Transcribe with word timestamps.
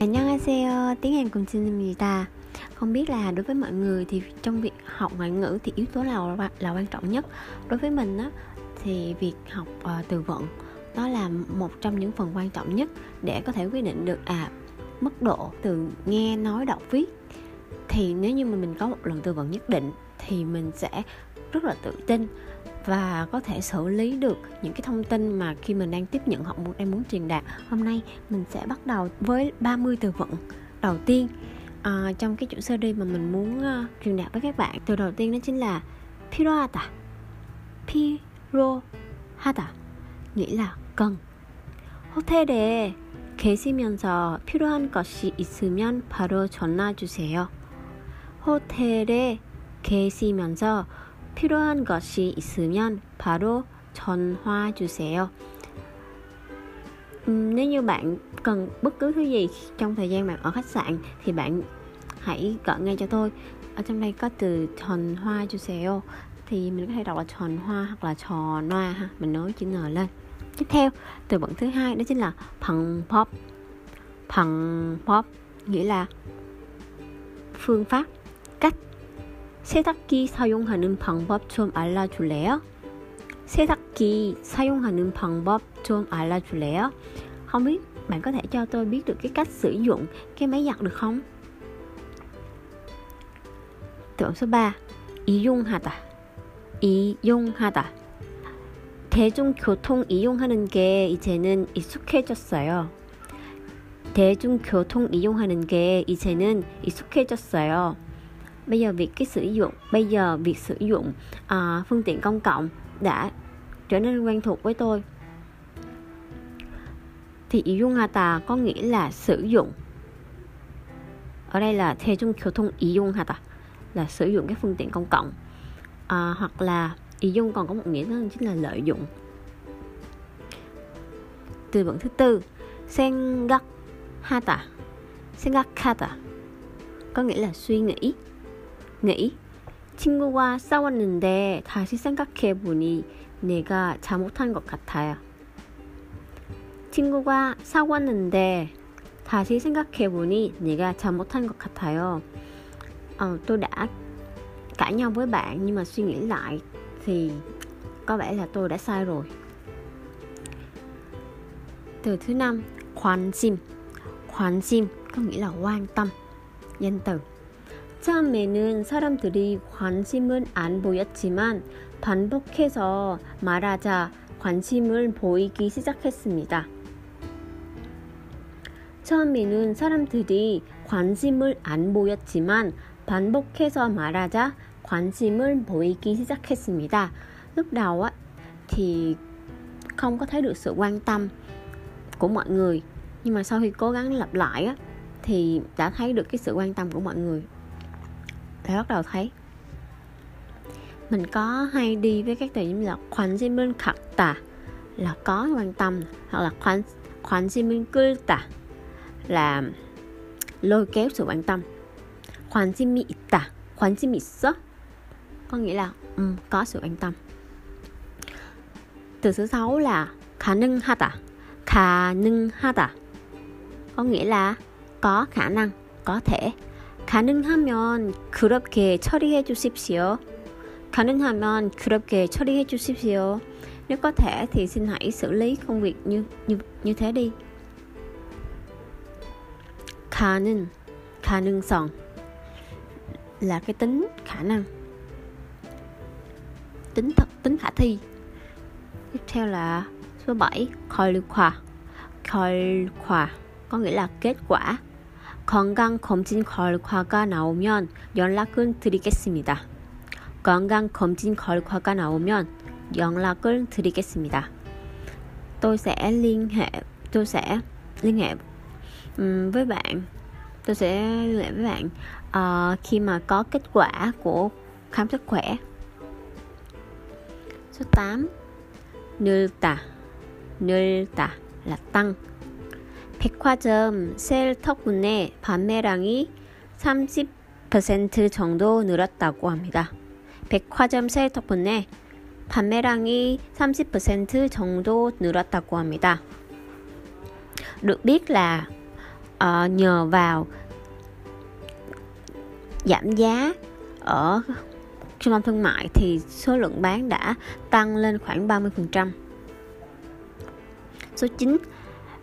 안녕하세요. 0.00 0.94
tiếng 1.00 1.14
Hàn 1.14 1.28
cùng 1.28 1.44
Jin입니다. 1.44 2.24
Không 2.74 2.92
biết 2.92 3.10
là 3.10 3.30
đối 3.30 3.42
với 3.44 3.54
mọi 3.54 3.72
người 3.72 4.04
thì 4.04 4.22
trong 4.42 4.60
việc 4.60 4.72
học 4.84 5.12
ngoại 5.16 5.30
ngữ 5.30 5.58
thì 5.64 5.72
yếu 5.76 5.86
tố 5.92 6.02
nào 6.02 6.38
là 6.58 6.72
quan 6.72 6.86
trọng 6.86 7.10
nhất? 7.10 7.26
Đối 7.68 7.78
với 7.78 7.90
mình 7.90 8.18
á 8.18 8.30
thì 8.82 9.14
việc 9.20 9.34
học 9.50 9.68
uh, 9.84 10.08
từ 10.08 10.20
vựng 10.20 10.46
nó 10.96 11.08
là 11.08 11.30
một 11.58 11.70
trong 11.80 11.98
những 11.98 12.12
phần 12.12 12.36
quan 12.36 12.50
trọng 12.50 12.76
nhất 12.76 12.90
để 13.22 13.42
có 13.46 13.52
thể 13.52 13.66
quyết 13.66 13.84
định 13.84 14.04
được 14.04 14.18
à 14.24 14.50
mức 15.00 15.22
độ 15.22 15.50
từ 15.62 15.88
nghe 16.06 16.36
nói 16.36 16.66
đọc 16.66 16.82
viết 16.90 17.04
thì 17.88 18.14
nếu 18.14 18.30
như 18.30 18.44
mà 18.44 18.56
mình 18.56 18.74
có 18.78 18.88
một 18.88 18.98
lần 19.04 19.20
từ 19.22 19.32
vựng 19.32 19.50
nhất 19.50 19.68
định 19.68 19.90
thì 20.18 20.44
mình 20.44 20.70
sẽ 20.74 21.02
rất 21.52 21.64
là 21.64 21.74
tự 21.82 21.92
tin 22.06 22.26
và 22.86 23.26
có 23.32 23.40
thể 23.40 23.60
xử 23.60 23.88
lý 23.88 24.16
được 24.16 24.38
những 24.62 24.72
cái 24.72 24.80
thông 24.82 25.04
tin 25.04 25.38
mà 25.38 25.54
khi 25.62 25.74
mình 25.74 25.90
đang 25.90 26.06
tiếp 26.06 26.22
nhận 26.26 26.44
họ 26.44 26.54
muốn 26.64 26.74
đang 26.78 26.90
muốn 26.90 27.04
truyền 27.04 27.28
đạt 27.28 27.44
hôm 27.68 27.84
nay 27.84 28.02
mình 28.30 28.44
sẽ 28.50 28.62
bắt 28.66 28.86
đầu 28.86 29.08
với 29.20 29.52
30 29.60 29.96
từ 30.00 30.10
vựng 30.10 30.30
đầu 30.80 30.96
tiên 31.06 31.28
à, 31.82 32.12
trong 32.18 32.36
cái 32.36 32.46
chủ 32.46 32.60
series 32.60 32.96
mà 32.96 33.04
mình 33.04 33.32
muốn 33.32 33.58
uh, 33.58 33.90
truyền 34.04 34.16
đạt 34.16 34.32
với 34.32 34.42
các 34.42 34.56
bạn 34.56 34.78
từ 34.86 34.96
đầu 34.96 35.12
tiên 35.12 35.32
đó 35.32 35.38
chính 35.42 35.60
là 35.60 35.80
필요하다 36.30 36.80
필요하다 37.86 39.72
nghĩa 40.34 40.56
là 40.56 40.76
cần 40.96 41.16
호텔에 42.14 42.94
계시면서 43.38 44.38
필요한 44.44 44.90
것이 44.90 45.32
있으면 45.36 46.02
바로 46.08 46.46
전화 46.46 46.92
주세요. 46.92 47.48
호텔에 48.46 49.40
계시면서 49.82 50.86
필요한 51.36 51.84
것이 51.84 52.34
있으면 52.36 53.00
바로 53.18 53.64
전화 53.92 54.72
주세요. 54.72 55.28
nếu 57.26 57.66
như 57.66 57.82
bạn 57.82 58.16
cần 58.42 58.68
bất 58.82 58.98
cứ 58.98 59.12
thứ 59.12 59.22
gì 59.22 59.48
trong 59.78 59.94
thời 59.94 60.10
gian 60.10 60.26
bạn 60.26 60.38
ở 60.42 60.50
khách 60.50 60.64
sạn 60.64 60.98
thì 61.24 61.32
bạn 61.32 61.62
hãy 62.20 62.56
gọi 62.64 62.80
ngay 62.80 62.96
cho 62.96 63.06
tôi 63.06 63.32
ở 63.76 63.82
trong 63.82 64.00
đây 64.00 64.12
có 64.12 64.28
từ 64.38 64.68
tròn 64.76 65.16
hoa 65.16 65.44
주세요 65.44 66.00
thì 66.46 66.70
mình 66.70 66.86
có 66.86 66.92
thể 66.92 67.04
đọc 67.04 67.18
là 67.18 67.24
tròn 67.24 67.56
hoa 67.56 67.84
hoặc 67.84 68.04
là 68.04 68.14
trò 68.14 68.60
noa 68.60 68.92
ha 68.92 69.08
mình 69.18 69.32
nói 69.32 69.52
chữ 69.52 69.66
n 69.66 69.94
lên 69.94 70.06
tiếp 70.58 70.66
theo 70.68 70.90
từ 71.28 71.38
vựng 71.38 71.54
thứ 71.54 71.66
hai 71.66 71.94
đó 71.94 72.02
chính 72.08 72.18
là 72.18 72.32
bằng 72.68 73.02
pop 73.08 73.28
bằng 74.36 74.96
pop 75.06 75.26
nghĩa 75.66 75.84
là 75.84 76.06
phương 77.58 77.84
pháp 77.84 78.04
cách 78.60 78.74
세탁기 79.67 80.27
사용하는 80.27 80.97
방법 80.97 81.49
좀 81.49 81.71
알려줄래요? 81.73 82.61
세탁기 83.47 84.37
사용하는 84.41 85.11
방법 85.11 85.61
좀 85.83 86.07
알려줄래요? 86.09 86.91
Không 87.47 87.65
biết 87.65 87.81
bạn 88.07 88.21
có 88.21 88.31
thể 88.31 88.41
cho 88.51 88.65
tôi 88.65 88.85
biết 88.85 89.05
được 89.05 89.17
cái 89.21 89.31
cách 89.35 89.47
sử 89.47 89.71
dụng 89.71 90.05
cái 90.37 90.47
máy 90.47 90.63
giặt 90.65 90.81
được 90.81 90.93
không? 90.93 91.19
Tượng 94.17 94.35
số 94.35 94.47
3 94.51 94.73
이용하다 95.25 95.93
이용하다 96.79 97.91
대중교통 99.09 100.05
이용하는 100.07 100.67
게 100.67 101.07
이제는 101.07 101.67
익숙해졌어요. 101.73 102.89
대중교통 104.13 105.09
이용하는 105.11 105.67
게 105.67 106.05
이제는 106.07 106.63
익숙해졌어요. 106.83 108.06
bây 108.66 108.80
giờ 108.80 108.92
việc 108.92 109.10
cái 109.16 109.26
sử 109.26 109.42
dụng 109.42 109.72
bây 109.92 110.06
giờ 110.06 110.36
việc 110.36 110.58
sử 110.58 110.76
dụng 110.80 111.12
uh, 111.44 111.86
phương 111.88 112.02
tiện 112.02 112.20
công 112.20 112.40
cộng 112.40 112.68
đã 113.00 113.30
trở 113.88 114.00
nên 114.00 114.20
quen 114.20 114.40
thuộc 114.40 114.62
với 114.62 114.74
tôi 114.74 115.02
thì 117.50 117.62
이용하다 117.62 118.40
có 118.46 118.56
nghĩa 118.56 118.82
là 118.82 119.10
sử 119.10 119.42
dụng 119.42 119.72
ở 121.50 121.60
đây 121.60 121.74
là 121.74 121.94
대중교통 121.94 122.70
이용하다 122.78 123.34
là 123.94 124.06
sử 124.08 124.26
dụng 124.26 124.46
các 124.46 124.58
phương 124.62 124.74
tiện 124.74 124.90
công 124.90 125.06
cộng 125.10 125.32
à, 126.06 126.34
hoặc 126.38 126.62
là 126.62 126.94
이용 127.20 127.52
còn 127.52 127.66
có 127.66 127.74
một 127.74 127.86
nghĩa 127.86 128.04
đó 128.04 128.16
chính 128.32 128.48
là 128.48 128.54
lợi 128.54 128.82
dụng 128.82 129.06
từ 131.72 131.84
vựng 131.84 131.98
thứ 131.98 132.08
tư 132.08 132.42
생각하다 132.88 134.56
생각하다 135.38 136.08
có 137.14 137.22
nghĩa 137.22 137.40
là 137.40 137.52
suy 137.52 137.80
nghĩ 137.80 138.14
nghĩ 139.02 139.34
친구와 139.96 140.58
싸웠는데 140.58 141.62
다시 141.64 141.96
생각해 141.96 142.54
보니 142.54 143.04
내가 143.40 143.96
잘못한 144.00 144.52
것 144.52 144.66
같아요. 144.66 145.16
친구가 146.90 147.56
싸웠는데 147.62 148.70
다시 149.24 149.58
생각해 149.58 150.08
보니 150.08 150.54
내가 150.58 150.92
잘못한 150.96 151.46
것 151.46 151.58
같아요. 151.58 152.20
Ờ, 153.18 153.38
tôi 153.46 153.58
đã 153.58 153.88
cãi 154.78 154.92
nhau 154.92 155.10
với 155.10 155.26
bạn 155.26 155.66
nhưng 155.66 155.76
mà 155.76 155.84
suy 155.84 156.02
nghĩ 156.02 156.20
lại 156.26 156.60
thì 157.04 157.30
có 158.06 158.16
vẻ 158.16 158.32
là 158.32 158.46
tôi 158.52 158.68
đã 158.68 158.78
sai 158.78 159.04
rồi. 159.04 159.24
Từ 162.02 162.16
thứ 162.16 162.34
năm, 162.34 162.62
관심. 162.94 163.56
관심 164.38 164.86
có 165.16 165.22
nghĩa 165.22 165.40
là 165.40 165.48
quan 165.60 165.86
tâm. 165.94 166.08
Danh 166.80 166.98
từ. 167.04 167.18
처음에는 168.07 168.85
사람들이 168.85 169.59
관심은 169.69 170.45
안 170.53 170.81
보였지만 170.81 171.61
반복해서 171.99 173.19
말하자 173.41 174.11
관심을 174.39 175.11
보이기 175.11 175.69
시작했습니다. 175.69 176.67
처음에는 179.03 179.73
사람들이 179.73 180.63
관심을 180.85 181.59
안 181.63 181.91
보였지만 181.91 182.71
반복해서 183.05 183.89
말하자 183.89 184.55
관심을 184.83 185.63
보이기 185.65 186.15
시작했습니다. 186.15 187.11
Lúc 187.57 187.73
đầu 187.73 188.03
á 188.03 188.11
thì 188.67 189.15
không 189.97 190.17
có 190.17 190.25
thấy 190.25 190.41
được 190.41 190.57
sự 190.57 190.71
quan 190.71 190.99
tâm 190.99 191.29
của 192.17 192.27
mọi 192.27 192.49
người 192.49 192.81
nhưng 193.23 193.33
mà 193.33 193.43
sau 193.43 193.59
khi 193.59 193.71
cố 193.71 193.91
gắng 193.91 194.13
lặp 194.13 194.33
lại 194.33 194.65
á 194.65 194.75
thì 195.21 195.61
đã 195.77 195.89
thấy 195.89 196.13
được 196.13 196.29
cái 196.29 196.39
sự 196.39 196.53
quan 196.53 196.73
tâm 196.73 196.91
của 196.91 196.99
mọi 196.99 197.15
người 197.15 197.43
thì 198.67 198.73
bắt 198.75 198.87
đầu 198.87 199.03
thấy. 199.03 199.31
Mình 201.09 201.27
có 201.27 201.69
hay 201.73 201.95
đi 201.95 202.23
với 202.23 202.35
các 202.35 202.51
từ 202.53 202.61
như 202.61 202.85
là 202.85 202.97
khoản 203.09 203.37
gì 203.37 203.49
mình 203.49 203.73
khắc 203.79 203.95
tà 204.15 204.35
là 204.97 205.15
có 205.23 205.49
quan 205.55 205.73
tâm 205.73 206.01
hoặc 206.29 206.43
là 206.43 206.51
khoản 206.59 206.81
khoản 207.23 207.49
gì 207.49 207.63
mình 207.63 207.85
cứ 207.85 208.15
tà 208.25 208.47
là 209.27 209.63
lôi 210.61 210.85
kéo 210.85 211.09
sự 211.13 211.23
quan 211.27 211.43
tâm. 211.43 211.61
Khoản 212.49 212.73
gì 212.73 212.85
mình 212.85 213.07
tà 213.29 213.49
khoản 213.75 213.95
gì 213.95 214.07
mình 214.07 214.19
sợ 214.19 214.53
có 215.47 215.57
nghĩa 215.57 215.73
là 215.73 215.91
um, 216.17 216.35
có 216.49 216.65
sự 216.65 216.79
quan 216.83 216.95
tâm. 216.95 217.13
Từ 219.21 219.31
thứ 219.31 219.47
sáu 219.47 219.79
là 219.79 220.07
khả 220.39 220.55
năng 220.55 220.79
ha 220.79 220.95
tà 220.95 221.15
khả 221.65 222.13
năng 222.13 222.49
ha 222.53 222.71
tà 222.71 222.89
có 223.95 224.03
nghĩa 224.03 224.25
là 224.25 224.55
có 225.01 225.25
khả 225.31 225.49
năng 225.49 225.69
có 226.05 226.19
thể. 226.25 226.51
가능하면 227.06 228.14
그렇게 228.30 228.98
처리해 228.98 229.42
주십시오. 229.42 230.18
가능하면 230.92 231.70
그렇게 231.70 232.26
처리해 232.26 232.64
주십시오. 232.64 233.40
Nếu 233.88 233.98
có 233.98 234.10
thể 234.10 234.46
thì 234.52 234.66
xin 234.66 234.86
hãy 234.86 235.10
xử 235.10 235.32
lý 235.32 235.56
công 235.66 235.80
việc 235.80 235.96
như 236.04 236.24
như 236.46 236.58
như 236.84 236.94
thế 236.94 237.12
đi. 237.12 237.30
가능, 240.10 240.66
가능성 241.22 241.88
là 243.40 243.60
cái 243.66 243.74
tính 243.74 244.08
khả 244.24 244.42
năng, 244.42 244.64
tính 246.94 247.12
thật, 247.16 247.28
tính 247.42 247.58
khả 247.58 247.70
thi. 247.76 247.98
Tiếp 249.12 249.20
theo 249.26 249.46
là 249.46 249.84
số 250.26 250.34
7, 250.34 250.68
결과, 250.96 251.52
결과 252.24 253.30
có 253.68 253.78
nghĩa 253.78 253.90
là 253.90 254.08
kết 254.20 254.36
quả 254.48 254.78
건강검진 255.47 256.43
결과가 256.43 257.25
나오면 257.25 257.87
연락을 258.17 258.73
드리겠습니다. 258.81 259.61
건강검진 260.43 261.37
결과가 261.37 261.93
나오면 261.93 262.47
연락을 262.97 263.65
드리겠습니다. 263.69 264.49
Tôi 265.61 265.77
sẽ 265.77 265.95
liên 266.11 266.49
hệ, 266.49 266.69
tôi 267.11 267.25
sẽ 267.25 267.61
liên 268.01 268.17
hệ 268.17 268.35
um, 269.17 269.51
với 269.51 269.65
bạn. 269.65 270.01
Tôi 270.65 270.75
sẽ 270.75 271.01
liên 271.25 271.39
hệ 271.39 271.51
với 271.51 271.63
bạn 271.63 271.89
uh, 272.73 272.79
khi 272.83 272.99
mà 272.99 273.19
có 273.27 273.43
kết 273.43 273.61
quả 273.73 274.11
của 274.23 274.49
khám 274.91 275.09
sức 275.09 275.21
khỏe. 275.25 275.55
Số 277.71 277.85
8 277.91 278.27
늘다 279.19 279.77
늘다 280.59 281.35
là 281.65 281.77
tăng 281.91 282.13
백화점 283.27 284.13
세일 284.17 284.55
덕분에 284.55 285.33
판매량이 285.41 286.29
30% 286.77 288.31
정도 288.31 288.83
늘었다고 288.83 289.49
합니다. 289.49 289.91
백화점 290.47 291.09
세일 291.09 291.29
덕분에 291.29 291.87
판매량이 292.47 293.39
30% 293.57 294.49
정도 294.49 295.11
늘었다고 295.19 295.77
합니다. 295.77 296.21
Được 297.81 298.05
biết 298.05 298.29
là 298.29 298.67
uh, 299.43 299.71
nhờ 299.71 300.05
vào 300.05 300.47
giảm 302.85 303.11
giá 303.11 303.53
ở 303.99 304.41
trung 305.19 305.33
tâm 305.33 305.41
thương 305.41 305.63
mại 305.63 305.89
thì 305.93 306.19
số 306.29 306.57
lượng 306.57 306.81
bán 306.81 307.09
đã 307.09 307.35
tăng 307.69 307.97
lên 307.97 308.19
khoảng 308.19 308.47
30%. 308.47 309.11
Số 311.15 311.27
9 311.37 311.57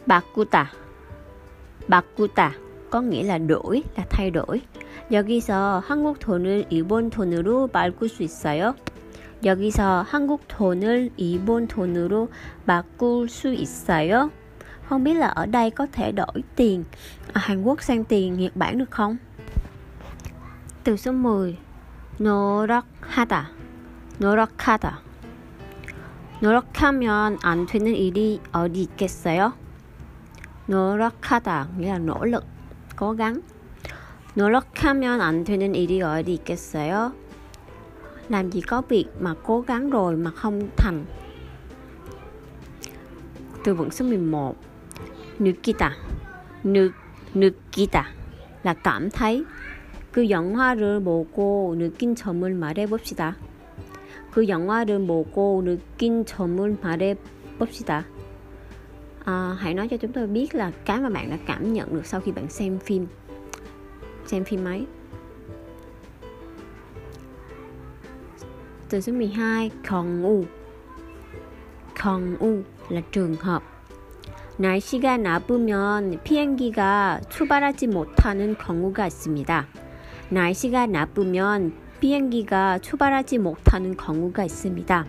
바꾸다 0.06 0.83
바꾸다 1.87 2.51
có 2.89 3.01
nghĩa 3.01 3.23
là 3.23 3.37
đổi 3.37 3.83
là 3.97 4.05
thay 4.09 4.31
đổi 4.31 4.61
여기서 5.11 5.81
한국 5.85 6.19
돈을 6.19 6.65
일본 6.69 7.09
돈으로 7.09 7.67
바꿀 7.67 8.09
수 8.09 8.23
있어요? 8.23 8.75
여기서 9.43 10.05
한국 10.07 10.47
돈을 10.47 11.09
일본 11.17 11.67
돈으로 11.67 12.29
바꿀 12.67 13.29
수 13.29 13.53
있어요? 13.53 14.29
Không 14.87 15.03
biết 15.03 15.13
là 15.13 15.27
ở 15.27 15.45
đây 15.45 15.71
có 15.71 15.87
thể 15.91 16.11
đổi 16.11 16.43
tiền 16.55 16.83
Hàn 17.33 17.63
Quốc 17.63 17.83
sang 17.83 18.03
tiền 18.03 18.37
Nhật 18.37 18.55
Bản 18.55 18.77
được 18.77 18.91
không? 18.91 19.17
Từ 20.83 20.97
số 20.97 21.11
10 21.11 21.57
노력하다 22.19 23.51
노력하다 24.19 24.99
노력하면 26.41 27.37
안 27.41 27.65
되는 27.65 27.95
일이 27.95 28.39
어디 28.51 28.81
있겠어요? 28.81 29.53
노력하다 30.66 31.66
nghĩa 31.78 31.88
là 31.88 31.98
nỗ 31.98 32.24
lực, 32.24 32.44
cố 32.96 33.12
gắng. 33.12 33.40
노력하면 34.34 35.20
안 35.20 35.44
되는 35.44 35.74
일이 35.74 36.02
어디 36.02 36.34
있겠어요? 36.34 37.12
Làm 38.28 38.50
gì 38.50 38.60
có 38.60 38.82
việc 38.82 39.06
mà 39.20 39.34
cố 39.42 39.60
gắng 39.60 39.90
rồi 39.90 40.16
mà 40.16 40.30
không 40.30 40.68
thành. 40.76 41.04
Từ 43.64 43.74
vựng 43.74 43.90
số 43.90 44.04
11 44.04 44.54
느끼다 45.38 45.92
느, 46.64 46.90
느끼다 47.34 48.04
là 48.62 48.74
cảm 48.74 49.10
thấy 49.10 49.44
그 50.12 50.30
영화를 50.30 51.02
보고 51.04 51.74
느낀 51.78 52.14
점을 52.14 52.54
말해 52.54 52.86
봅시다. 52.86 53.36
그 54.30 54.48
영화를 54.48 55.06
보고 55.06 55.62
느낀 55.64 56.24
점을 56.24 56.76
말해 56.82 57.16
봅시다. 57.58 58.04
À, 59.25 59.57
hãy 59.59 59.73
nói 59.73 59.87
cho 59.87 59.97
chúng 59.97 60.13
tôi 60.13 60.27
biết 60.27 60.55
là 60.55 60.71
cái 60.85 60.99
mà 60.99 61.09
bạn 61.09 61.29
đã 61.29 61.37
cảm 61.45 61.73
nhận 61.73 61.93
được 61.93 62.05
sau 62.05 62.21
khi 62.21 62.31
bạn 62.31 62.49
xem 62.49 62.79
phim. 62.79 63.07
Xem 64.25 64.43
phim 64.43 64.65
ấy. 64.65 64.85
Từ 68.89 69.01
số 69.01 69.13
12, 69.13 69.71
경우. 69.89 70.43
경우 71.95 72.63
là 72.89 73.01
trường 73.11 73.35
hợp. 73.35 73.63
날씨가 74.57 75.17
나쁘면 75.17 76.19
비행기가 76.23 77.21
출발하지 77.29 77.87
못하는 77.87 78.55
경우가 78.57 79.07
있습니다. 79.07 79.67
날씨가 80.29 80.85
나쁘면 80.85 81.71
비행기가 81.99 82.79
출발하지 82.79 83.37
못하는 83.37 83.95
경우가 83.95 84.43
있습니다. 84.43 85.05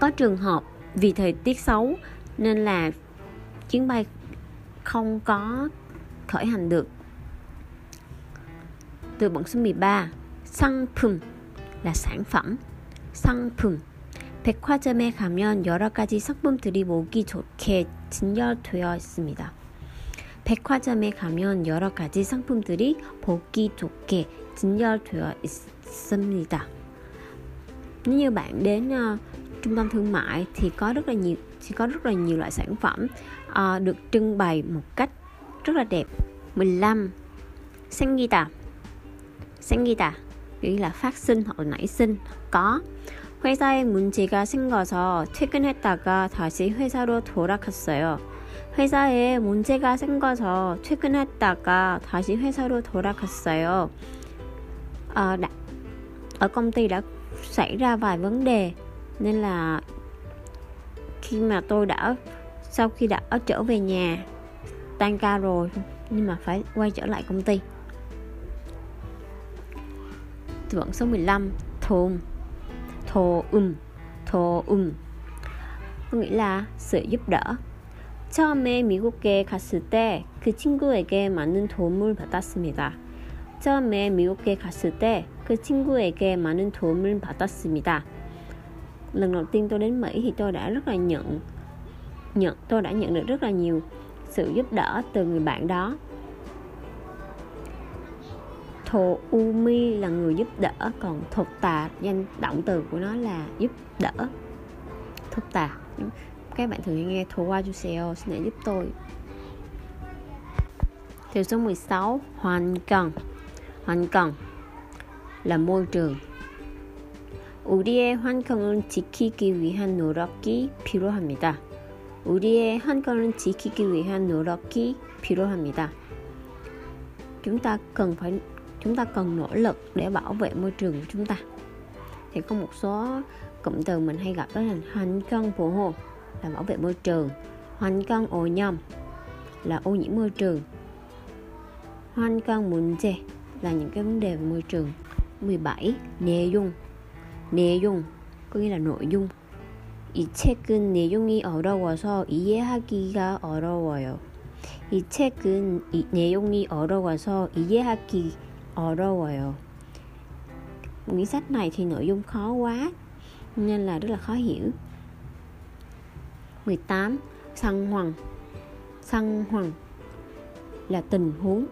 Có 0.00 0.10
trường 0.10 0.36
hợp 0.36 0.62
vì 0.95 1.11
thời 1.11 1.33
tiết 1.33 1.59
xấu 1.59 1.97
nên 2.37 2.57
là 2.57 2.91
chuyến 3.69 3.87
bay 3.87 4.05
không 4.83 5.19
có 5.19 5.69
khởi 6.27 6.45
hành 6.45 6.69
được. 6.69 6.87
Từ 9.19 9.29
vựng 9.29 9.47
số 9.47 9.59
13, 9.59 10.09
상품 10.45 11.19
là 11.83 11.93
sản 11.93 12.23
phẩm. 12.23 12.57
상품 13.15 13.77
백화점에 14.43 15.11
가면 15.11 15.65
여러 15.65 15.89
가지 15.89 16.19
상품들이 16.19 16.83
보기 16.83 17.23
좋게 17.23 17.87
진열되어 18.09 18.95
있습니다. 18.95 19.53
백화점에 20.43 21.09
가면 21.11 21.65
여러 21.65 21.93
가지 21.93 22.23
상품들이 22.23 22.97
보기 23.21 23.71
좋게 23.75 24.27
진열되어 24.55 25.33
있습니다. 25.41 26.67
Nếu 28.05 28.15
như 28.15 28.31
bạn 28.31 28.63
đến 28.63 28.89
uh, 28.89 29.19
trung 29.64 29.76
tâm 29.76 29.90
thương 29.90 30.12
mại 30.12 30.46
thì 30.54 30.70
có 30.76 30.92
rất 30.92 31.08
là 31.08 31.14
nhiều 31.14 31.36
chỉ 31.60 31.74
có 31.74 31.86
rất 31.86 32.06
là 32.06 32.12
nhiều 32.12 32.36
loại 32.38 32.50
sản 32.50 32.76
phẩm 32.76 33.06
uh, 33.50 33.82
được 33.82 33.96
trưng 34.10 34.38
bày 34.38 34.62
một 34.62 34.82
cách 34.96 35.10
rất 35.64 35.76
là 35.76 35.84
đẹp. 35.84 36.06
15. 36.56 37.10
생기다. 37.90 38.46
생기다. 39.60 40.10
nghĩa 40.62 40.78
là 40.78 40.90
phát 40.90 41.14
sinh 41.14 41.44
hoặc 41.44 41.58
là 41.58 41.64
nảy 41.64 41.86
sinh 41.86 42.16
có 42.50 42.80
회사에 43.44 43.84
문제가 43.84 44.44
생겨서 44.44 45.24
퇴근했다가 45.32 46.28
다시 46.28 46.68
회사로 46.68 47.20
돌아갔어요. 47.24 48.18
회사에 48.76 49.38
문제가 49.38 49.96
생겨서 49.96 50.76
퇴근했다가 50.82 52.00
다시 52.06 52.36
회사로 52.36 52.82
돌아갔어요. 52.82 53.90
À, 55.14 55.36
đã, 55.36 55.48
ở 56.38 56.48
công 56.48 56.72
ty 56.72 56.88
đã 56.88 57.02
xảy 57.42 57.76
ra 57.76 57.96
vài 57.96 58.18
vấn 58.18 58.44
đề 58.44 58.72
nên 59.18 59.34
là 59.34 59.80
khi 61.22 61.40
mà 61.40 61.60
tôi 61.68 61.86
đã 61.86 62.16
sau 62.70 62.88
khi 62.88 63.06
đã 63.06 63.20
trở 63.46 63.62
về 63.62 63.78
nhà 63.78 64.24
tan 64.98 65.18
ca 65.18 65.38
rồi 65.38 65.70
nhưng 66.10 66.26
mà 66.26 66.38
phải 66.42 66.62
quay 66.74 66.90
trở 66.90 67.06
lại 67.06 67.24
công 67.28 67.42
ty 67.42 67.60
Vẫn 70.70 70.92
số 70.92 71.06
15 71.06 71.50
Thôn 71.80 72.18
Thô 73.06 73.44
um 73.52 73.74
Thô 74.26 74.64
um 74.66 74.90
Có 76.10 76.18
nghĩa 76.18 76.30
là 76.30 76.64
sự 76.78 77.02
giúp 77.08 77.28
đỡ 77.28 77.42
처음에 78.30 78.82
미국에 78.82 79.44
갔을 79.44 79.80
때 79.90 80.22
그 80.44 80.52
친구에게 80.52 81.28
많은 81.28 81.68
도움을 81.68 82.14
받았습니다. 82.14 82.92
처음에 83.60 84.10
미국에 84.10 84.54
갔을 84.54 84.92
때 84.98 85.24
그 85.50 85.60
친구에게 85.60 86.36
많은 86.36 86.70
도움을 86.70 87.18
받았습니다. 87.18 88.04
lần 89.15 89.31
đầu 89.31 89.45
tiên 89.45 89.69
tôi 89.69 89.79
đến 89.79 90.01
Mỹ 90.01 90.21
thì 90.23 90.33
tôi 90.37 90.51
đã 90.51 90.69
rất 90.69 90.87
là 90.87 90.95
nhận 90.95 91.39
nhận, 92.35 92.55
tôi 92.67 92.81
đã 92.81 92.91
nhận 92.91 93.13
được 93.13 93.23
rất 93.27 93.43
là 93.43 93.49
nhiều 93.49 93.81
sự 94.29 94.51
giúp 94.55 94.73
đỡ 94.73 95.01
từ 95.13 95.25
người 95.25 95.39
bạn 95.39 95.67
đó. 95.67 95.95
Thổ 98.85 99.17
Umi 99.31 99.97
là 99.97 100.07
người 100.07 100.35
giúp 100.35 100.47
đỡ, 100.59 100.91
còn 100.99 101.21
thuộc 101.31 101.47
tà, 101.61 101.89
danh 102.01 102.25
động 102.39 102.61
từ 102.61 102.83
của 102.91 102.97
nó 102.97 103.15
là 103.15 103.45
giúp 103.59 103.71
đỡ. 103.99 104.27
Thuộc 105.31 105.45
tà 105.51 105.77
các 106.55 106.69
bạn 106.69 106.81
thường 106.85 107.09
nghe 107.09 107.25
Thổ 107.29 107.45
Wa 107.45 107.61
Juseo 107.61 108.13
để 108.25 108.41
giúp 108.43 108.53
tôi. 108.65 108.87
Điều 111.33 111.43
số 111.43 111.57
16 111.57 112.21
Hoàn 112.37 112.75
Cần. 112.87 113.11
Hoàn 113.85 114.07
Cần 114.07 114.33
là 115.43 115.57
môi 115.57 115.85
trường. 115.85 116.15
우리의 117.64 118.16
환경을 118.16 118.82
지키기 118.88 119.60
위한 119.60 119.96
노력이 119.96 120.70
필요합니다. 120.84 121.58
우리의 122.24 122.78
환경을 122.78 123.36
지키기 123.36 123.92
위한 123.92 124.28
노력이 124.28 124.96
필요합니다. 125.22 125.90
Chúng 127.42 127.58
ta 127.58 127.78
cần 127.94 128.14
phải 128.16 128.40
chúng 128.80 128.96
ta 128.96 129.04
cần 129.04 129.36
nỗ 129.36 129.48
lực 129.52 129.76
để 129.94 130.10
bảo 130.10 130.32
vệ 130.32 130.54
môi 130.54 130.70
trường 130.70 130.92
của 130.92 131.06
chúng 131.08 131.26
ta. 131.26 131.36
Thì 132.32 132.40
có 132.40 132.56
một 132.56 132.74
số 132.74 133.20
cụm 133.62 133.82
từ 133.82 133.98
mình 133.98 134.18
hay 134.18 134.34
gặp 134.34 134.46
đó 134.54 134.60
là 134.60 134.74
hành 134.92 135.20
cân 135.30 135.52
phù 135.56 135.70
hộ 135.70 135.94
là 136.42 136.50
bảo 136.50 136.62
vệ 136.62 136.76
môi 136.76 136.94
trường 136.94 137.30
hoàn 137.78 138.04
cân 138.04 138.26
ô 138.30 138.46
nhom 138.46 138.76
là 139.64 139.80
ô 139.84 139.90
nhiễm 139.90 140.16
môi 140.16 140.30
trường 140.30 140.60
hoàn 142.14 142.40
cân 142.40 142.70
문제 142.70 143.14
là 143.62 143.72
những 143.72 143.90
cái 143.90 144.04
vấn 144.04 144.20
đề 144.20 144.36
về 144.36 144.46
môi 144.46 144.62
trường 144.68 144.92
17 145.40 145.94
내용 146.20 146.72
내용 147.51 148.03
có 148.49 148.59
nghĩa 148.59 148.69
là 148.69 148.77
nội 148.77 149.07
dung 149.11 149.27
이 150.13 150.27
책은 150.33 150.93
내용이 150.93 151.43
어려워서 151.43 152.25
이해하기가 152.29 153.39
어려워요. 153.41 154.19
이 154.89 155.03
책은 155.09 155.83
이 155.91 156.05
내용이 156.11 156.67
어려워서 156.69 157.49
이해하기 157.53 158.31
어려워요. 158.75 159.55
Quyển 161.05 161.25
sách 161.25 161.51
này 161.51 161.71
thì 161.75 161.85
nội 161.85 162.07
dung 162.07 162.23
khó 162.23 162.51
quá 162.51 162.91
nên 163.55 163.85
là 163.85 163.99
rất 163.99 164.09
là 164.11 164.17
khó 164.17 164.33
hiểu. 164.33 164.71
18 166.65 167.17
Săn 167.55 167.87
hoàng 167.87 168.13
Săn 169.01 169.45
hoàng 169.51 169.71
là 170.89 171.01
tình 171.01 171.33
huống 171.41 171.65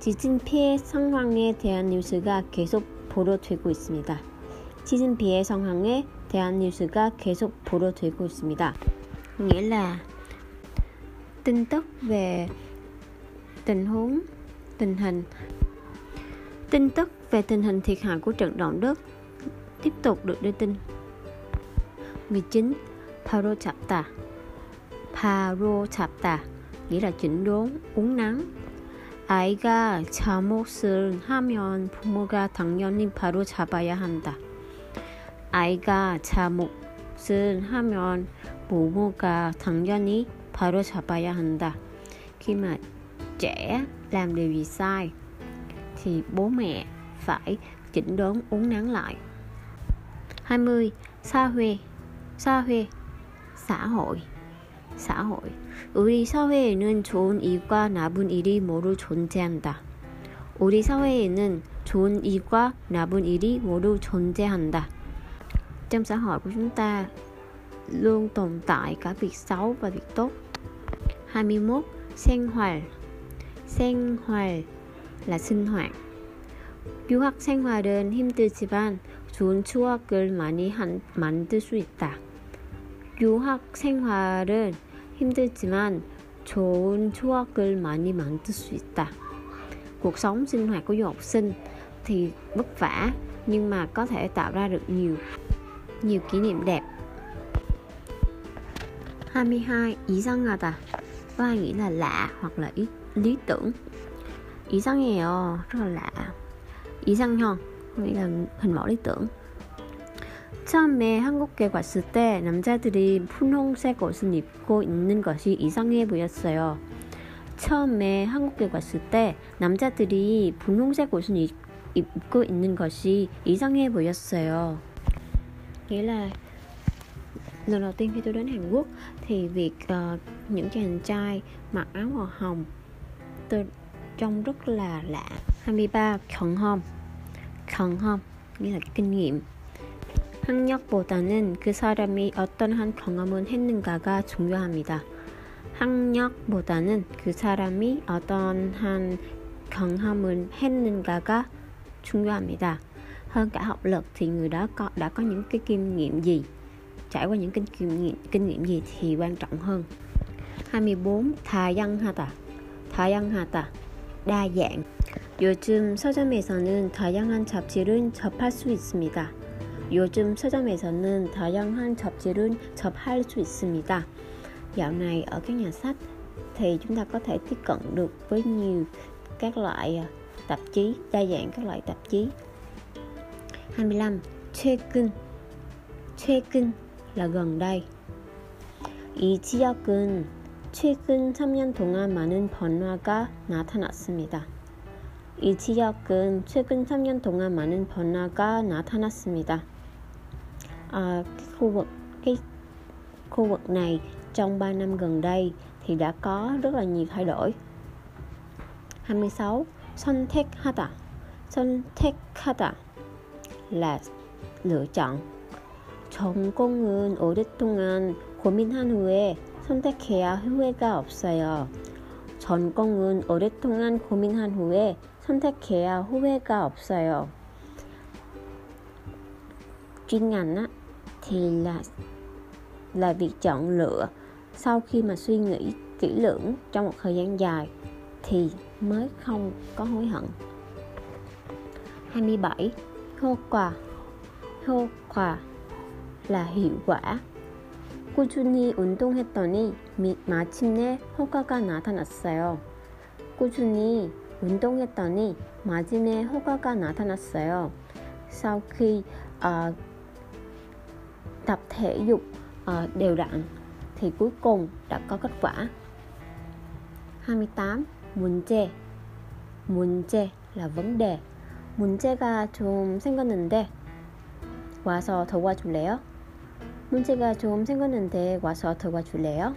지진 0.00 0.38
피해 0.38 0.78
상황에 0.78 1.52
대한 1.52 1.90
뉴스가 1.90 2.42
계속 2.52 2.82
보도되고 3.11 3.69
있습니다. 3.69 4.19
지진 4.83 5.17
피해 5.17 5.43
상황에 5.43 6.05
대한 6.29 6.59
뉴스가 6.59 7.11
계속 7.17 7.53
보도되고 7.65 8.25
있습니다. 8.25 8.73
Nghĩa 9.39 9.69
là 9.69 9.97
tin 11.43 11.65
tức 11.65 11.85
về 12.01 12.47
tình 13.65 13.85
huống, 13.85 14.19
tình 14.77 14.97
hình 14.97 15.23
tin 16.69 16.89
tức 16.89 17.09
về 17.31 17.41
tình 17.41 17.61
hình 17.61 17.81
thiệt 17.81 18.01
hại 18.01 18.19
của 18.19 18.31
trận 18.31 18.57
động 18.57 18.79
đất 18.79 18.99
tiếp 19.81 19.93
tục 20.01 20.25
được 20.25 20.41
đưa 20.41 20.51
tin. 20.51 20.75
19. 22.29 22.73
바로 23.27 23.55
잡다 23.55 24.05
바로 25.13 25.85
잡다 25.85 26.43
nghĩa 26.89 26.99
là 27.01 27.11
chỉnh 27.11 27.43
đốn 27.43 27.69
uống 27.95 28.15
nắng 28.15 28.41
아이가 29.34 30.02
잘못을 30.10 31.22
하면 31.26 31.88
부모가 31.88 32.48
당연히 32.48 33.08
바로 33.08 33.44
잡아야 33.44 33.94
한다. 33.94 34.36
아이가 35.50 36.18
잘못을 36.20 37.62
하면 37.70 38.28
부모가 38.68 39.52
당연히 39.58 40.26
바로 40.52 40.82
잡아야 40.82 41.32
한다. 41.32 41.74
Khi 42.40 42.54
mà 42.54 42.76
trẻ 43.38 43.84
làm 44.10 44.34
điều 44.34 44.52
gì 44.52 44.64
sai 44.64 45.10
thì 46.02 46.22
bố 46.32 46.48
mẹ 46.48 46.84
phải 47.18 47.56
chỉnh 47.92 48.16
đốn 48.16 48.40
uống 48.50 48.68
nắng 48.68 48.90
lại. 48.90 49.16
20. 50.44 50.92
xã 51.22 51.46
hội 51.46 51.78
xã 52.38 52.60
hội 52.60 52.88
xã 53.56 53.86
hội 53.86 54.22
xã 54.96 55.22
hội 55.22 55.50
우리 55.94 56.24
사회에는 56.24 57.02
좋은 57.02 57.40
일과 57.42 57.88
나쁜 57.88 58.30
일이 58.30 58.60
모두 58.60 58.96
존재한다. 58.96 59.80
우리 60.58 60.82
사회에는 60.82 61.62
좋은 61.84 62.24
일과 62.24 62.74
나쁜 62.88 63.24
일이 63.24 63.58
모두 63.58 63.98
존재한다. 64.00 64.88
Trong 65.90 66.04
xã 66.04 66.16
hội 66.16 66.38
của 66.38 66.50
chúng 66.54 66.70
ta 66.70 67.06
luôn 67.88 68.28
tồn 68.28 68.60
tại 68.66 68.96
cả 69.00 69.14
việc 69.20 69.34
xấu 69.36 69.76
và 69.80 69.90
việc 69.90 70.14
tốt. 70.14 70.30
21. 71.26 71.84
Sinh 72.16 72.48
hoạt 72.48 72.82
Sinh 73.66 74.16
hoạt 74.26 74.64
là 75.26 75.38
sinh 75.38 75.66
hoạt. 75.66 75.90
유학 77.10 77.40
생활은 77.40 78.12
힘들지만 78.12 78.98
좋은 79.32 79.64
추억을 79.64 80.30
많이 80.30 80.70
한, 80.70 81.00
만들 81.14 81.60
수 81.60 81.76
있다. 81.76 82.18
유학 83.20 83.60
생활은 83.74 84.74
힘들지만 85.21 86.01
좋은 86.45 87.11
추억을 87.13 87.75
많이 87.75 88.13
만들 88.13 88.53
수 88.53 88.73
있다. 88.73 89.09
Cuộc 89.99 90.17
sống 90.17 90.45
sinh 90.45 90.67
hoạt 90.67 90.85
của 90.85 90.95
du 90.95 91.03
học 91.03 91.23
sinh 91.23 91.53
thì 92.05 92.31
vất 92.55 92.79
vả 92.79 93.11
nhưng 93.45 93.69
mà 93.69 93.87
có 93.93 94.05
thể 94.05 94.27
tạo 94.27 94.51
ra 94.51 94.67
được 94.67 94.81
nhiều 94.87 95.15
nhiều 96.01 96.21
kỷ 96.31 96.39
niệm 96.39 96.65
đẹp. 96.65 96.81
22. 99.31 99.97
이상하다 100.07 100.71
có 101.37 101.43
hai 101.43 101.57
nghĩa 101.57 101.73
là 101.73 101.89
lạ 101.89 102.31
hoặc 102.39 102.59
là 102.59 102.71
ý, 102.75 102.85
lý 103.15 103.37
tưởng. 103.45 103.71
이상해요 104.69 105.57
rất 105.69 105.79
là 105.79 105.85
lạ. 105.85 106.33
이상형 107.05 107.57
nghĩa 107.97 108.13
là 108.13 108.27
hình 108.59 108.75
mẫu 108.75 108.85
lý 108.87 108.95
tưởng. 109.03 109.27
처음에 110.64 111.18
한국에 111.18 111.70
왔을 111.72 112.02
때 112.02 112.40
남자들이 112.40 113.26
분홍색 113.28 114.02
옷을 114.02 114.34
입고 114.34 114.82
있는 114.82 115.20
것이 115.20 115.52
이상해 115.52 116.06
보였어요. 116.06 116.78
처음에 117.56 118.24
한국에 118.24 118.70
왔을 118.72 119.00
때 119.10 119.36
남자들이 119.58 120.54
분홍색 120.58 121.12
옷을 121.12 121.36
입, 121.36 121.54
입고 121.94 122.44
있는 122.44 122.74
것이 122.74 123.28
이상해 123.44 123.90
보였어요. 123.90 124.78
Nghĩa 125.88 126.02
là 126.02 126.30
lần 127.66 127.82
đầu 127.82 127.92
tiên 127.92 128.10
khi 128.14 128.20
tôi 128.20 128.32
đến 128.32 128.46
Hàn 128.46 128.70
Quốc 128.70 128.86
thì 129.26 129.48
việc 129.48 129.72
uh, 129.84 130.20
những 130.48 130.70
chàng 130.70 130.98
trai 131.04 131.42
mặc 131.72 131.88
áo 131.92 132.06
màu 132.14 132.28
hồng 132.38 132.64
tôi 133.48 133.66
trông 134.18 134.42
rất 134.42 134.68
là 134.68 135.02
lạ. 135.08 135.28
23. 135.64 136.18
경험 136.28 136.80
경험 137.66 138.18
nghĩa 138.58 138.72
là 138.72 138.78
kinh 138.94 139.10
nghiệm 139.10 139.40
학력보다는 140.46 141.56
그 141.60 141.72
사람이 141.72 142.32
어떤 142.36 142.72
한 142.72 142.96
경험을 142.96 143.46
했는가가 143.46 144.22
중요합니다. 144.22 145.04
학력보다는 145.74 147.04
그 147.22 147.32
사람이 147.32 148.02
어떤 148.08 148.72
한 148.74 149.18
경험을 149.70 150.48
했는가가 150.60 151.48
중요합니다. 152.02 152.80
Hơn 153.28 153.50
cả 153.50 153.62
học 153.62 153.84
lực 153.84 154.04
thì 154.14 154.26
người 154.26 154.48
đó 154.48 154.66
có 154.76 154.88
đã 154.96 155.08
có 155.08 155.22
những 155.22 155.42
cái 155.50 155.60
kinh 155.66 155.96
nghiệm 155.96 156.20
gì, 156.20 156.42
trải 157.10 157.26
qua 157.26 157.36
những 157.36 157.50
kinh 157.50 157.64
nghiệm 157.78 158.16
kinh 158.30 158.46
nghiệm 158.46 158.64
gì 158.64 158.82
thì 159.00 159.16
quan 159.16 159.36
trọng 159.36 159.58
hơn. 159.58 159.84
24. 160.70 161.34
다양하다. 161.44 162.32
다양하다. 162.92 163.68
đa 164.26 164.48
dạng. 164.48 164.82
요즘 165.40 165.96
서점에서는 165.96 166.92
다양한 166.92 167.46
잡지를 167.46 168.10
접할 168.12 168.50
수 168.52 168.70
있습니다. 168.70 169.30
요즘 169.92 170.34
서점에서는 170.34 171.32
다양한 171.32 171.96
잡지를 171.96 172.58
접할 172.74 173.22
수 173.22 173.40
있습니다. 173.40 174.06
Dạo 174.74 174.92
này 174.92 175.22
ở 175.22 175.40
các 175.46 175.52
nhà 175.52 175.70
sách 175.70 175.96
thì 176.54 176.78
chúng 176.82 176.96
ta 176.96 177.04
có 177.04 177.18
thể 177.18 177.38
tiếp 177.50 177.56
cận 177.64 177.78
được 177.94 178.30
với 178.30 178.42
nhiều 178.42 178.84
các 179.38 179.56
loại 179.56 180.06
tạp 180.48 180.60
chí, 180.72 180.94
đa 181.12 181.24
dạng 181.24 181.50
các 181.56 181.64
loại 181.64 181.80
tạp 181.80 182.08
chí. 182.08 182.28
25. 183.76 184.20
최근 184.52 185.10
최근 186.16 186.72
là 187.14 187.26
gần 187.26 187.58
đây. 187.58 187.82
이 189.16 189.38
지역은 189.42 190.24
최근 190.72 191.32
3년 191.34 191.74
동안 191.74 192.14
많은 192.14 192.48
변화가 192.48 193.28
나타났습니다. 193.46 194.46
이 195.38 195.54
지역은 195.54 196.44
최근 196.46 196.86
3년 196.86 197.20
동안 197.20 197.54
많은 197.54 197.88
변화가 197.88 198.62
나타났습니다. 198.62 199.71
à, 200.91 201.23
cái 201.37 201.47
khu 201.59 201.69
vực 201.69 201.87
cái 202.25 202.37
khu 203.29 203.45
vực 203.45 203.69
này 203.69 204.01
trong 204.33 204.59
3 204.59 204.71
năm 204.71 204.97
gần 204.97 205.21
đây 205.21 205.53
thì 205.85 205.95
đã 205.95 206.13
có 206.21 206.53
rất 206.61 206.73
là 206.73 206.83
nhiều 206.83 207.05
thay 207.09 207.25
đổi 207.25 207.53
26 209.03 209.65
선택하다 209.95 210.89
선택하다 211.49 212.73
là 213.71 213.99
lựa 214.63 214.85
chọn 214.93 215.17
전공은 216.09 217.17
오랫동안 217.19 218.15
고민한 218.41 218.89
후에 218.91 219.35
선택해야 219.67 220.35
후회가 220.35 220.97
없어요. 220.99 221.67
전공은 222.39 223.23
오랫동안 223.29 223.99
고민한 223.99 224.51
후에 224.51 224.97
선택해야 225.21 225.99
후회가 225.99 226.65
없어요. 226.65 227.29
chuyên 230.07 230.29
ngành 230.29 230.55
á, 230.55 230.67
thì 231.21 231.49
là 231.49 231.81
là 232.93 233.13
việc 233.13 233.31
chọn 233.41 233.69
lựa 233.69 234.07
sau 234.55 234.81
khi 234.87 235.01
mà 235.01 235.15
suy 235.15 235.37
nghĩ 235.37 235.73
kỹ 235.99 236.15
lưỡng 236.15 236.53
trong 236.71 236.85
một 236.85 236.93
thời 237.01 237.15
gian 237.15 237.39
dài 237.39 237.69
thì 238.23 238.49
mới 238.81 239.09
không 239.23 239.51
có 239.75 239.83
hối 239.83 240.05
hận 240.05 240.23
27 242.11 242.71
hô 243.21 243.37
quả 243.49 243.73
hô 244.67 244.87
quả 245.13 245.39
là 246.27 246.43
hiệu 246.43 246.73
quả 246.85 247.19
꾸준히 248.17 248.73
운동했더니 248.75 249.75
마침내 250.25 250.97
효과가 251.19 251.59
나타났어요. 251.59 252.59
꾸준히 253.37 254.11
운동했더니 254.41 255.35
마침내 255.63 256.23
효과가 256.23 256.73
나타났어요. 256.73 257.71
Sau 258.29 258.63
khi 258.69 259.03
uh, 259.37 259.75
tập 261.45 261.59
thể 261.69 261.99
dục 262.07 262.21
uh, 262.71 262.95
đều 262.95 263.15
đặn 263.15 263.43
thì 263.95 264.11
cuối 264.19 264.29
cùng 264.41 264.67
đã 264.89 264.99
có 265.07 265.17
kết 265.17 265.31
quả 265.41 265.69
28. 267.21 267.85
문제 268.15 268.69
문제 269.67 270.29
là 270.55 270.67
vấn 270.67 270.97
đề 270.97 271.19
문제가 271.77 272.47
좀 272.51 272.99
생겼는데 272.99 273.67
와서 274.83 275.25
도와줄래요? 275.27 275.99
문제가 276.89 277.33
좀 277.33 277.65
생겼는데 277.65 278.39
와서 278.41 278.73
도와줄래요? 278.77 279.53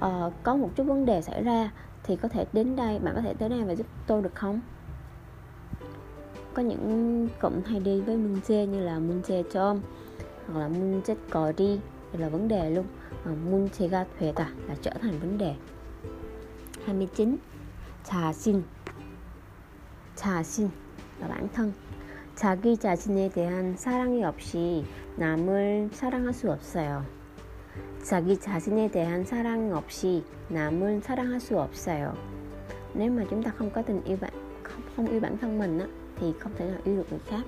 Ờ, 0.00 0.30
có 0.42 0.56
một 0.56 0.70
chút 0.74 0.84
vấn 0.84 1.04
đề 1.04 1.22
xảy 1.22 1.42
ra 1.42 1.70
thì 2.02 2.16
có 2.16 2.28
thể 2.28 2.46
đến 2.52 2.76
đây 2.76 2.98
bạn 2.98 3.14
có 3.14 3.20
thể 3.20 3.34
tới 3.34 3.48
đây 3.48 3.64
và 3.64 3.74
giúp 3.74 3.86
tôi 4.06 4.22
được 4.22 4.34
không? 4.34 4.60
Có 6.54 6.62
những 6.62 7.28
cụm 7.40 7.52
hay 7.66 7.80
đi 7.80 8.00
với 8.00 8.16
문제 8.16 8.66
như 8.66 8.80
là 8.80 8.98
문제 8.98 9.42
좀 9.42 9.80
hoặc 10.48 10.60
là 10.60 10.68
문제거리 10.68 11.78
đây 12.12 12.22
là 12.22 12.28
vấn 12.28 12.48
đề 12.48 12.70
luôn 12.70 12.86
và 13.24 13.32
문제가 13.50 14.04
되다 14.20 14.46
là 14.68 14.74
trở 14.82 14.90
thành 15.02 15.18
vấn 15.20 15.38
đề 15.38 15.54
29 16.86 17.36
자신 18.04 18.62
자신 20.16 20.68
là 21.20 21.28
bản 21.28 21.48
thân 21.54 21.72
자기 22.34 22.76
자신에 22.76 23.28
대한 23.30 23.76
사랑이 23.76 24.24
없이 24.24 24.84
남을 25.16 25.90
사랑할 25.92 26.34
수 26.34 26.50
없어요. 26.50 27.04
자기 28.02 28.36
자신에 28.36 28.90
대한 28.90 29.24
사랑 29.24 29.72
없이 29.72 30.24
남을 30.48 31.00
사랑할 31.02 31.40
수 31.40 31.56
없어요. 31.60 32.14
Nếu 32.94 33.10
mà 33.10 33.24
chúng 33.30 33.42
ta 33.42 33.52
không 33.58 33.70
có 33.70 33.82
tình 33.82 34.04
yêu 34.04 34.16
bạn 34.20 34.32
không, 34.62 34.82
không 34.96 35.06
yêu 35.06 35.20
bản 35.20 35.36
thân 35.38 35.58
mình 35.58 35.78
á, 35.78 35.86
thì 36.16 36.32
không 36.40 36.52
thể 36.56 36.64
nào 36.64 36.80
yêu 36.84 36.96
được 36.96 37.06
người 37.10 37.20
khác. 37.26 37.42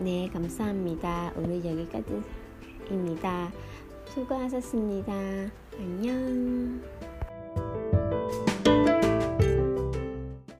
네, 0.00 0.30
감사합니다. 0.32 1.32
오늘 1.34 1.56
여기까지입니다. 1.64 3.50
수고하셨습니다. 4.06 5.12
안녕. 5.76 7.07